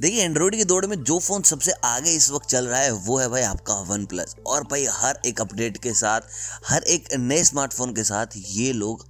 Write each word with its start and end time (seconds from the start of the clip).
देखिए 0.00 0.22
एंड्रॉइड 0.24 0.54
की 0.56 0.64
दौड़ 0.64 0.86
में 0.86 1.02
जो 1.04 1.18
फ़ोन 1.18 1.42
सबसे 1.42 1.72
आगे 1.84 2.10
इस 2.10 2.30
वक्त 2.30 2.48
चल 2.48 2.66
रहा 2.66 2.78
है, 2.80 2.92
वो 2.92 3.18
है 3.18 3.28
भाई 3.28 3.42
आपका 3.42 3.74
वन 3.74 4.04
प्लस 4.06 4.34
और 4.46 4.62
भाई 4.64 4.86
हर 4.90 5.18
एक 5.26 5.40
अपडेट 5.40 5.76
के 5.76 5.92
साथ, 5.94 6.20
हर 6.66 6.82
एक 6.82 7.12
नए 7.14 7.42
स्मार्टफ़ोन 7.44 7.92
के 7.94 8.04
साथ 8.04 8.26
ये 8.36 8.72
लोग 8.72 9.04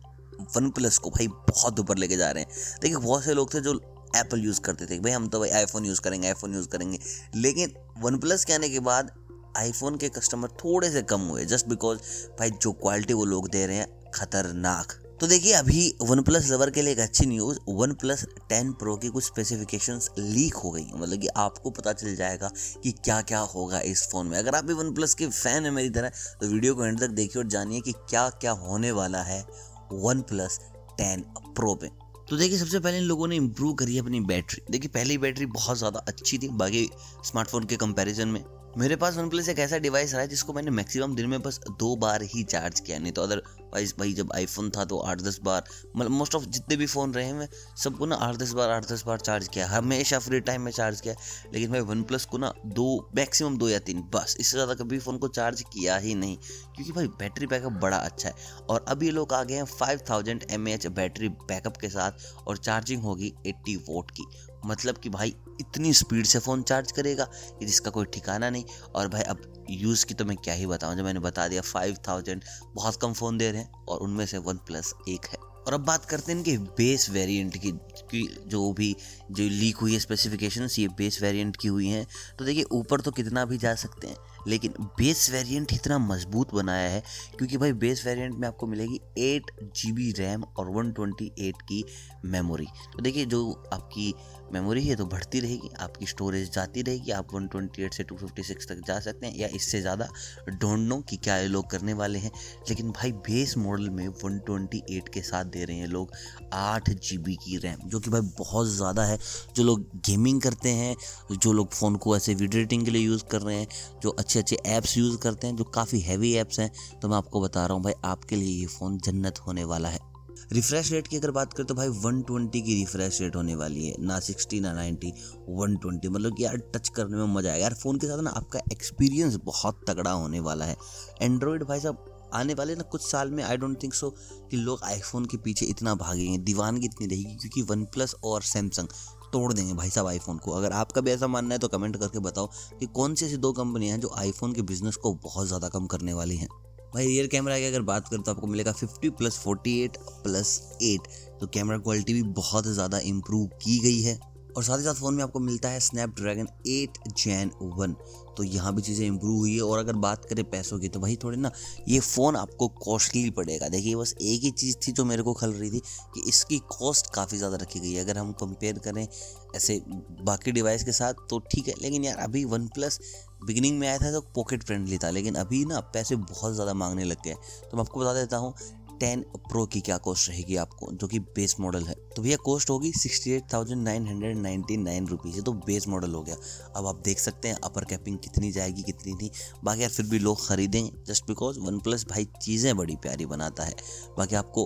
वन 0.56 0.70
प्लस 0.70 0.98
को 0.98 1.10
भाई 1.10 1.26
बहुत 1.26 1.80
ऊपर 1.80 1.98
लेके 1.98 2.16
जा 2.16 2.30
रहे 2.30 2.42
हैं। 2.42 2.50
देखिए, 2.82 2.96
बहुत 2.96 3.24
से 3.24 3.34
लोग 3.34 3.54
थे 3.54 3.60
जो 3.60 3.74
एप्पल 4.16 4.40
यूज़ 4.40 4.60
करते 4.60 4.86
थे 4.86 4.98
भाई 5.00 5.12
हम 5.12 5.28
तो 5.28 5.40
भाई 5.40 5.50
आईफोन 5.50 5.84
यूज़ 5.84 6.00
करेंगे 6.00 6.28
आईफोन 6.28 6.54
यूज़ 6.54 6.68
करेंगे। 6.68 6.98
लेकिन 7.36 7.74
वन 7.98 8.18
प्लस 8.18 8.44
के 8.44 8.52
आने 8.52 8.68
के 8.68 8.80
बाद 8.80 9.12
आईफोन 9.56 9.96
के 9.96 10.08
कस्टमर 10.08 10.48
थोड़े 10.48 10.90
से 10.90 11.02
कम 11.02 11.20
हुए 11.20 11.44
जस्ट 11.44 11.66
बिकॉज़ 11.66 11.98
भाई 12.38 12.50
जो 12.50 12.72
क्वालिटी 12.72 13.14
वो 13.14 13.24
लोग 13.24 13.48
दे 13.48 13.66
रहे 13.66 13.76
हैं, 13.76 14.10
खतरनाक। 14.10 15.02
तो 15.20 15.26
देखिए, 15.26 15.52
अभी 15.52 15.94
वन 16.00 16.20
प्लस 16.22 16.48
लवर 16.50 16.70
के 16.70 16.82
लिए 16.82 16.92
एक 16.92 16.98
अच्छी 16.98 17.24
news 17.26 17.58
one 17.68 17.92
plus 17.94 18.24
ten 18.48 18.70
pro 18.72 18.94
की 18.96 19.08
कुछ 19.08 19.24
स्पेसिफिकेशंस 19.24 20.08
लीक 20.18 20.54
हो 20.56 20.70
गई 20.70 20.84
मतलब 20.94 21.20
कि 21.20 21.28
आपको 21.36 21.70
पता 21.70 21.92
चल 21.92 22.14
जाएगा 22.16 22.50
कि 22.82 22.92
क्या 22.94 23.20
क्या 23.22 23.38
होगा 23.46 23.80
इस 23.82 24.06
फ़ोन 24.12 24.26
में। 24.26 24.36
अगर 24.38 24.54
आप 24.54 24.64
भी 24.64 24.74
वन 24.74 24.92
प्लस 24.94 25.14
के 25.14 25.26
फ़ैन 25.26 25.64
हैं 25.64 25.70
मेरी 25.70 25.90
तरह 25.90 26.12
तो 26.40 26.46
वीडियो 26.48 26.74
को 26.74 26.84
एंड 26.84 27.00
तक 27.00 27.10
देखिए 27.10 27.42
और 27.42 27.48
जानिए 27.48 27.80
कि 27.80 27.92
क्या 27.92 28.28
क्या 28.30 28.52
होने 28.60 28.92
वाला 28.92 29.22
है 29.22 29.40
वन 29.94 30.20
प्लस 30.22 30.58
टेन 30.98 31.24
प्रो 31.54 31.78
में 31.82 31.90
तो 32.30 32.36
देखिए, 32.36 32.58
सबसे 32.58 32.78
पहले 32.78 32.98
इन 32.98 33.04
लोगों 33.04 33.28
ने 33.28 33.36
इम्प्रूव 33.36 33.74
करी 33.74 33.94
है 33.94 34.00
अपनी 34.00 34.20
बैटरी 34.22 34.62
देखिए, 34.70 34.88
पहली 34.88 35.18
बैटरी 35.18 35.46
बहुत 35.48 35.78
ज़्यादा 35.78 36.04
अच्छी 36.08 36.38
थी, 36.38 36.48
बाकी 36.48 36.88
स्मार्टफ़ोन 37.24 37.64
के 37.64 37.76
कंपैरिजन 37.76 38.28
में। 38.28 38.44
मेरे 38.78 38.96
पास 38.96 39.16
वन 39.16 39.28
प्लस 39.28 39.48
एक 39.48 39.58
ऐसा 39.58 39.78
डिवाइस 39.78 40.12
रहा 40.12 40.22
है 40.22 40.28
जिसको 40.28 40.52
मैंने 40.52 40.70
मैक्सिमम 40.70 41.14
दिन 41.16 41.26
में 41.26 41.40
बस 41.42 41.58
दो 41.70 41.94
बार 41.96 42.22
ही 42.24 42.42
चार्ज 42.42 42.80
किया, 42.80 42.98
नहीं 42.98 43.12
तो 43.12 43.22
अदरवाइज़ 43.22 43.92
भाई 43.98 44.12
जब 44.12 44.32
आईफोन 44.34 44.70
था 44.70 44.84
तो 44.84 44.98
आठ 45.00 45.20
दस 45.20 45.38
बार 45.44 45.64
मतलब 45.96 46.10
मोस्ट 46.10 46.34
ऑफ़ 46.34 46.44
जितने 46.46 46.76
भी 46.76 46.86
फ़ोन 46.86 47.14
रहे 47.14 47.24
हैं 47.24 47.48
सबको 47.76 48.06
ना 48.06 48.16
आठ 48.16 48.36
दस 48.36 48.52
बार, 48.52 48.70
आठ 48.70 48.86
दस 48.92 49.02
बार 49.06 49.18
चार्ज 49.18 49.48
किया, 49.48 49.66
हमेशा 49.68 50.18
फ्री 50.18 50.40
टाइम 50.40 50.62
में 50.62 50.70
चार्ज 50.72 51.00
किया, 51.00 51.14
लेकिन 51.54 51.70
मैं 51.70 51.80
वन 51.80 52.02
प्लस 52.02 52.24
को 52.24 52.38
ना 52.38 52.52
दो 52.66 53.10
मैक्सिमम 53.16 53.56
दो 53.58 53.68
या 53.68 53.78
तीन, 53.80 54.02
बस 54.14 54.36
इससे 54.40 54.56
ज़्यादा 54.56 54.74
कभी 54.74 54.98
फ़ोन 54.98 55.18
को 55.18 55.28
चार्ज 55.30 55.62
किया 55.72 55.96
ही 55.96 56.14
नहीं, 56.14 56.36
क्योंकि 56.76 56.92
भाई 56.92 57.06
बैटरी 57.18 57.46
बैकअप 57.46 57.80
बड़ा 57.82 57.96
अच्छा 57.96 58.28
है, 58.28 58.34
और 58.70 58.84
अब 58.88 59.02
ये 59.02 59.10
लोग 59.10 59.32
आ 59.32 59.42
गए 59.42 59.54
हैं 59.54 59.64
five 59.64 60.00
thousand 60.10 60.44
M 60.50 60.64
battery 60.90 61.28
backup 61.28 61.76
के 61.76 61.88
साथ, 61.88 62.46
और 62.46 62.56
चार्जिंग 62.58 63.02
होगी 63.02 63.32
एट्टी 63.46 63.76
वोट 63.88 64.10
की 64.10 64.26
मतलब 64.66 64.98
कि 64.98 65.08
भाई 65.08 65.34
इतनी 65.60 65.92
स्पीड 65.92 66.26
से 66.26 66.38
फ़ोन 66.38 66.62
चार्ज 66.62 66.92
करेगा 66.92 67.24
कि 67.58 67.66
जिसका 67.66 67.90
कोई 67.90 68.04
ठिकाना 68.04 68.50
नहीं। 68.50 68.64
और 68.94 69.08
भाई 69.08 69.22
अब 69.22 69.66
यूज़ 69.70 70.06
की 70.06 70.14
तो 70.14 70.24
मैं 70.24 70.36
क्या 70.36 70.54
ही 70.54 70.66
बताऊँ 70.66 70.96
जब 70.96 71.04
मैंने 71.04 71.20
बता 71.20 71.46
दिया 71.48 71.62
फाइव 71.62 71.96
थाउज़ेंड 72.08 72.44
बहुत 72.74 73.00
कम 73.02 73.12
फ़ोन 73.12 73.38
दे 73.38 73.50
रहे 73.50 73.60
हैं 73.60 73.84
और 73.88 73.98
उनमें 73.98 74.26
से 74.26 74.38
वन 74.38 74.56
प्लस 74.56 74.94
एक 75.08 75.26
है। 75.26 75.38
और 75.60 75.74
अब 75.74 75.80
बात 75.80 76.04
करते 76.04 76.32
हैं 76.32 76.38
इनके 76.38 76.56
बेस 76.76 77.08
वेरिएंट 77.10 77.56
की 77.56 77.70
की 78.10 78.22
जो 78.46 78.72
भी, 78.72 78.94
जो 79.30 79.44
लीक 79.44 79.76
हुई 79.76 79.92
है 79.92 79.98
स्पेसिफिकेशंस 79.98 80.78
ये 80.78 80.88
बेस 80.88 81.20
वेरिएंट 81.22 81.56
की 81.56 81.68
हुई 81.68 81.88
हैं। 81.88 82.06
तो 82.38 82.44
देखिए, 82.44 82.64
ऊपर 82.72 83.00
तो 83.00 83.10
कितना 83.10 83.44
भी 83.44 83.58
जा 83.58 83.74
सकते 83.74 84.06
हैं 84.06 84.16
लेकिन 84.48 84.74
बेस 84.98 85.28
वेरिएंट 85.30 85.72
इतना 85.72 85.98
मज़बूत 86.00 86.54
बनाया 86.54 86.88
है, 86.90 87.02
क्योंकि 87.38 87.56
भाई 87.56 87.72
बेस 87.74 88.04
वेरिएंट 88.06 88.34
में 88.34 88.48
आपको 88.48 88.66
मिलेगी 88.66 89.00
एट 89.20 89.50
जी 89.76 89.92
बी 89.92 90.10
रैम 90.18 90.44
और 90.56 90.70
वन 90.70 90.92
ट्वेंटी 90.92 91.32
एट 91.38 91.62
की 91.62 91.84
मेमोरी 92.26 92.66
तो 92.92 93.02
देखिए, 93.02 93.24
जो 93.26 93.50
आपकी 93.72 94.14
मेमोरी 94.52 94.82
है 94.82 94.94
तो 94.96 95.04
बढ़ती 95.06 95.40
रहेगी, 95.40 95.68
आपकी 95.80 96.06
स्टोरेज 96.06 96.50
जाती 96.52 96.82
रहेगी, 96.82 97.10
आप 97.12 97.28
128 97.30 97.96
से 97.96 98.04
256 98.04 98.66
तक 98.68 98.80
जा 98.86 98.98
सकते 99.00 99.26
हैं, 99.26 99.34
या 99.36 99.48
इससे 99.48 99.80
ज़्यादा। 99.80 100.08
डोंट 100.50 100.78
नो 100.80 100.98
कि 101.00 101.16
क्या 101.16 101.36
ये 101.38 101.46
लोग 101.48 101.70
करने 101.70 101.92
वाले 101.92 102.18
हैं, 102.18 102.30
लेकिन 102.68 102.90
भाई 102.92 103.12
बेस 103.20 103.56
मॉडल 103.58 103.90
में 103.90 104.06
128 104.08 105.08
के 105.08 105.20
साथ 105.22 105.44
दे 105.46 105.64
रहे 105.64 105.76
हैं 105.76 105.86
लोग 105.88 106.12
आठ 106.54 106.90
जी 106.90 107.18
बी 107.18 107.34
की 107.36 107.56
रैम 107.58 107.88
जो 107.88 108.00
कि 108.00 108.10
भाई 108.10 108.20
बहुत 108.38 108.66
ज़्यादा 108.68 109.04
है। 109.04 109.18
जो 109.56 109.64
लोग 109.64 109.84
गेमिंग 110.06 110.40
करते 110.42 110.68
हैं, 110.70 110.94
जो 111.32 111.52
लोग 111.52 111.70
फ़ोन 111.70 111.96
को 111.96 112.16
ऐसे 112.16 112.34
वीडियो 112.34 112.60
एडिटिंग 112.60 112.84
के 112.84 112.90
लिए 112.90 113.02
यूज़ 113.02 113.24
कर 113.30 113.42
रहे 113.42 113.56
हैं, 113.56 113.66
जो 114.02 114.16
अच्छे 114.30 114.38
अच्छे 114.38 114.56
ऐप्स 114.66 114.96
यूज़ 114.96 115.16
करते 115.18 115.46
हैं, 115.46 115.56
जो 115.56 115.64
काफ़ी 115.64 116.00
हैवी 116.00 116.32
ऐप्स 116.34 116.58
हैं। 116.60 116.70
तो 117.02 117.08
मैं 117.08 117.16
आपको 117.16 117.40
बता 117.40 117.64
रहा 117.66 117.74
हूँ 117.74 117.82
भाई, 117.84 117.92
आपके 118.04 118.36
लिए 118.36 118.60
ये 118.60 118.66
फ़ोन 118.68 118.98
जन्नत 118.98 119.38
होने 119.38 119.64
वाला 119.64 119.88
है। 119.88 119.98
रिफ्रेश 120.52 120.90
रेट 120.92 121.08
की 121.08 121.16
अगर 121.16 121.30
बात 121.30 121.52
करें 121.52 121.66
तो 121.66 121.74
भाई 121.74 121.88
120 121.88 122.60
की 122.60 122.74
रिफ्रेश 122.74 123.20
रेट 123.20 123.36
होने 123.36 123.54
वाली 123.54 123.86
है। 123.86 123.94
ना 124.00 124.18
60 124.20 124.60
ना 124.60 124.72
90 124.74 125.12
120 125.50 126.08
मतलब 126.08 126.36
कि 126.36 126.44
यार 126.44 126.56
टच 126.74 126.88
करने 126.88 127.16
में 127.16 127.34
मज़ा 127.34 127.50
आएगा। 127.50 127.62
यार 127.62 127.74
फ़ोन 127.74 127.98
के 127.98 128.06
साथ 128.06 128.22
ना 128.22 128.30
आपका 128.30 128.60
एक्सपीरियंस 128.72 129.36
बहुत 129.44 129.84
तगड़ा 129.88 130.12
होने 130.12 130.40
वाला 130.40 130.64
है। 130.64 130.76
एंड्रॉयड 131.22 131.64
भाई 131.64 131.80
साहब, 131.80 132.04
आने 132.34 132.54
वाले 132.54 132.74
ना 132.74 132.82
कुछ 132.82 133.10
साल 133.10 133.30
में 133.30 133.42
आई 133.44 133.56
डोंट 133.56 133.82
थिंक 133.82 133.94
सो 133.94 134.10
कि 134.50 134.56
लोग 134.56 134.84
आईफोन 134.84 135.24
के 135.24 135.36
पीछे 135.36 135.66
इतना 135.66 135.94
भागेंगे। 135.96 136.38
दीवानगी 136.38 136.86
इतनी 136.86 137.06
रहेगी, 137.06 137.36
क्योंकि 137.36 137.62
वन 137.62 137.84
प्लस 137.84 138.14
और 138.24 138.42
सैमसंग 138.42 138.88
तोड़ 139.32 139.52
देंगे 139.52 139.72
भाई 139.74 139.90
साहब 139.90 140.06
आईफोन 140.06 140.38
को। 140.38 140.52
अगर 140.52 140.72
आपका 140.74 141.00
भी 141.00 141.10
ऐसा 141.10 141.26
मानना 141.28 141.54
है 141.54 141.58
तो 141.58 141.68
कमेंट 141.68 141.96
करके 141.96 142.18
बताओ 142.20 142.46
कि 142.80 142.86
कौन 142.88 143.14
सी 143.14 143.26
ऐसी 143.26 143.36
दो 143.38 143.52
कंपनियाँ 143.52 143.92
हैं 143.92 144.00
जो 144.00 144.10
आईफोन 144.16 144.52
के 144.52 144.62
बिज़नेस 144.64 144.96
को 144.96 145.12
बहुत 145.24 145.46
ज़्यादा 145.46 145.68
कम 145.68 145.86
करने 145.86 146.12
वाली 146.14 146.36
हैं। 146.36 146.48
भाई 146.94 147.06
रियर 147.06 147.26
कैमरा 147.26 147.58
की 147.58 147.64
अगर 147.64 147.82
बात 147.82 148.08
करें 148.08 148.22
तो 148.22 148.30
आपको 148.30 148.46
मिलेगा 148.46 148.72
50 148.74 149.10
प्लस 149.18 149.38
48 149.38 149.96
प्लस 150.24 150.58
8 150.84 151.06
तो 151.40 151.46
कैमरा 151.46 151.78
क्वालिटी 151.78 152.14
भी 152.14 152.22
बहुत 152.34 152.66
ज़्यादा 152.66 152.98
इम्प्रूव 153.06 153.46
की 153.62 153.78
गई 153.78 154.00
है। 154.00 154.18
और 154.50 154.64
साथ 154.64 154.78
ही 154.78 154.84
साथ 154.84 154.94
फ़ोन 154.94 155.14
में 155.14 155.22
आपको 155.24 155.40
मिलता 155.40 155.68
है 155.68 155.80
स्नैपड्रैगन 155.80 156.48
एट 156.68 156.98
जैन 157.16 157.50
वन 157.62 157.94
तो 158.36 158.44
यहाँ 158.44 158.74
भी 158.74 158.82
चीज़ें 158.82 159.06
इंप्रूव 159.06 159.36
हुई 159.38 159.54
है 159.54 159.62
और 159.62 159.78
अगर 159.78 159.96
बात 160.02 160.24
करें 160.24 160.42
पैसों 160.50 160.78
की 160.78 160.88
तो 160.88 161.00
भाई 161.00 161.16
थोड़े 161.24 161.36
ना 161.36 161.50
ये 161.88 161.98
फ़ोन 162.00 162.36
आपको 162.36 162.68
कॉस्टली 162.76 163.30
पड़ेगा। 163.30 163.68
देखिए, 163.68 163.94
बस 163.96 164.14
एक 164.14 164.42
ही 164.42 164.50
चीज़ 164.52 164.76
थी 164.78 164.92
जो 164.92 165.04
मेरे 165.04 165.22
को 165.22 165.32
खल 165.34 165.52
रही 165.52 165.70
थी 165.70 165.80
कि 166.14 166.22
इसकी 166.28 166.58
कॉस्ट 166.70 167.14
काफ़ी 167.14 167.38
ज़्यादा 167.38 167.56
रखी 167.56 167.80
गई 167.80 167.92
है। 167.92 168.04
अगर 168.04 168.18
हम 168.18 168.32
कंपेयर 168.34 168.78
करें 168.78 169.06
ऐसे 169.56 169.80
बाकी 170.22 170.52
डिवाइस 170.52 170.84
के 170.84 170.92
साथ 170.92 171.26
तो 171.30 171.38
ठीक 171.50 171.68
है, 171.68 171.74
लेकिन 171.82 172.04
यार 172.04 172.16
अभी 172.18 172.44
वन 172.46 172.66
प्लस 172.68 173.00
बिगिनिंग 173.44 173.78
में 173.78 173.86
आया 173.88 173.98
था 173.98 174.10
तो 174.12 174.20
पॉकेट 174.34 174.64
फ्रेंडली 174.64 174.98
था, 174.98 175.10
लेकिन 175.10 175.34
अभी 175.36 175.64
ना 175.64 175.80
पैसे 175.92 176.16
बहुत 176.16 176.54
ज़्यादा 176.54 176.74
मांगने 176.74 177.04
लग 177.04 177.22
गए 177.24 177.34
तो 177.62 177.76
मैं 177.76 177.80
आपको 177.80 178.00
बता 178.00 178.14
देता 178.14 178.36
हूँ 178.36 178.54
टेन 179.00 179.22
प्रो 179.48 179.64
की 179.66 179.80
क्या 179.80 179.96
कॉस्ट 179.98 180.28
रहेगी 180.28 180.56
आपको, 180.56 180.90
जो 180.92 181.06
कि 181.06 181.18
बेस 181.18 181.54
मॉडल 181.60 181.84
है। 181.84 181.94
तो 182.16 182.22
भैया 182.22 182.36
कॉस्ट 182.44 182.70
होगी 182.70 182.92
sixty 182.92 183.30
eight 183.32 183.52
thousand 183.52 183.82
nine 183.82 184.06
hundred 184.06 184.36
ninety 184.38 184.76
nine 184.78 185.06
rupees 185.06 185.36
ये 185.36 185.42
तो 185.42 185.52
बेस 185.66 185.88
मॉडल 185.88 186.14
हो 186.14 186.22
गया। 186.22 186.36
अब 186.76 186.86
आप 186.86 187.02
देख 187.04 187.18
सकते 187.18 187.48
हैं 187.48 187.56
अपर 187.64 187.84
कैपिंग 187.84 188.18
कितनी 188.18 188.52
जाएगी, 188.52 188.82
कितनी 188.82 189.12
नहीं। 189.12 189.30
बाकी 189.64 189.82
यार 189.82 189.90
फिर 189.90 190.06
भी 190.06 190.18
लोग 190.18 190.46
खरीदें 190.46 191.04
जस्ट 191.04 191.26
बिकॉज़ 191.26 191.58
वन 191.60 191.78
प्लस 191.80 192.06
भाई 192.10 192.28
चीज़ें 192.42 192.76
बड़ी 192.76 192.96
प्यारी 192.98 193.26
बनाता 193.26 193.64
है। 193.64 193.74
बाकी 194.18 194.36
आपको 194.36 194.64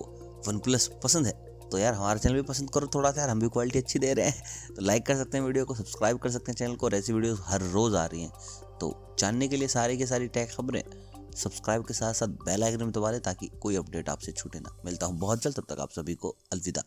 वन 0.48 0.58
प्लस 0.58 0.90
पसंद 1.04 1.26
है 1.26 1.42
तो 1.64 1.78
यार 1.78 1.94
हमारा 1.94 2.18
चैनल 2.18 2.34
भी 2.34 2.42
पसंद 2.42 2.70
करो 2.70 2.86
थोड़ा 2.94 3.10
सा 3.10 3.20
यार, 3.20 3.30
हम 3.30 3.40
भी 3.40 3.48
क्वालिटी 3.48 3.78
अच्छी 3.78 3.98
दे 3.98 4.12
रहे 4.14 4.26
हैं। 4.26 4.74
तो 4.74 4.82
लाइक 4.82 5.06
कर 5.06 5.16
सकते 5.16 5.38
हैं 5.38 5.44
वीडियो 5.44 5.64
को 5.64 5.74
सब्सक्राइब 5.74 6.18
कर 6.18 6.30
सकते 6.30 6.52
हैं 6.52 6.56
चैनल 6.56 6.74
को, 6.74 6.86
और 6.86 6.94
ऐसी 6.94 7.12
वीडियो 7.12 7.34
हर 7.40 7.62
रोज़ 7.62 7.96
आ 7.96 8.04
रही 8.06 8.22
हैं। 8.22 8.30
तो 8.80 9.16
जानने 9.18 9.48
के 9.48 9.56
लिए 9.56 9.68
सारी 9.68 9.96
के 9.96 10.06
सारी 10.06 10.28
टैग 10.28 10.48
खबरें। 10.50 10.82
सब्सक्राइब 11.34 11.84
के 11.84 11.94
साथ 11.94 12.14
साथ 12.14 12.28
बेल 12.44 12.64
आइकन 12.64 12.82
में 12.82 12.92
दबा 12.92 13.10
लें 13.10 13.20
ताकि 13.20 13.50
कोई 13.62 13.76
अपडेट 13.76 14.08
आपसे 14.08 14.32
छूटे 14.32 14.60
ना। 14.60 14.76
मिलता 14.84 15.06
हूँ 15.06 15.18
बहुत 15.18 15.42
जल्द, 15.42 15.56
तब 15.56 15.66
तक 15.68 15.80
आप 15.80 15.90
सभी 15.90 16.14
को 16.14 16.36
अलविदा। 16.52 16.82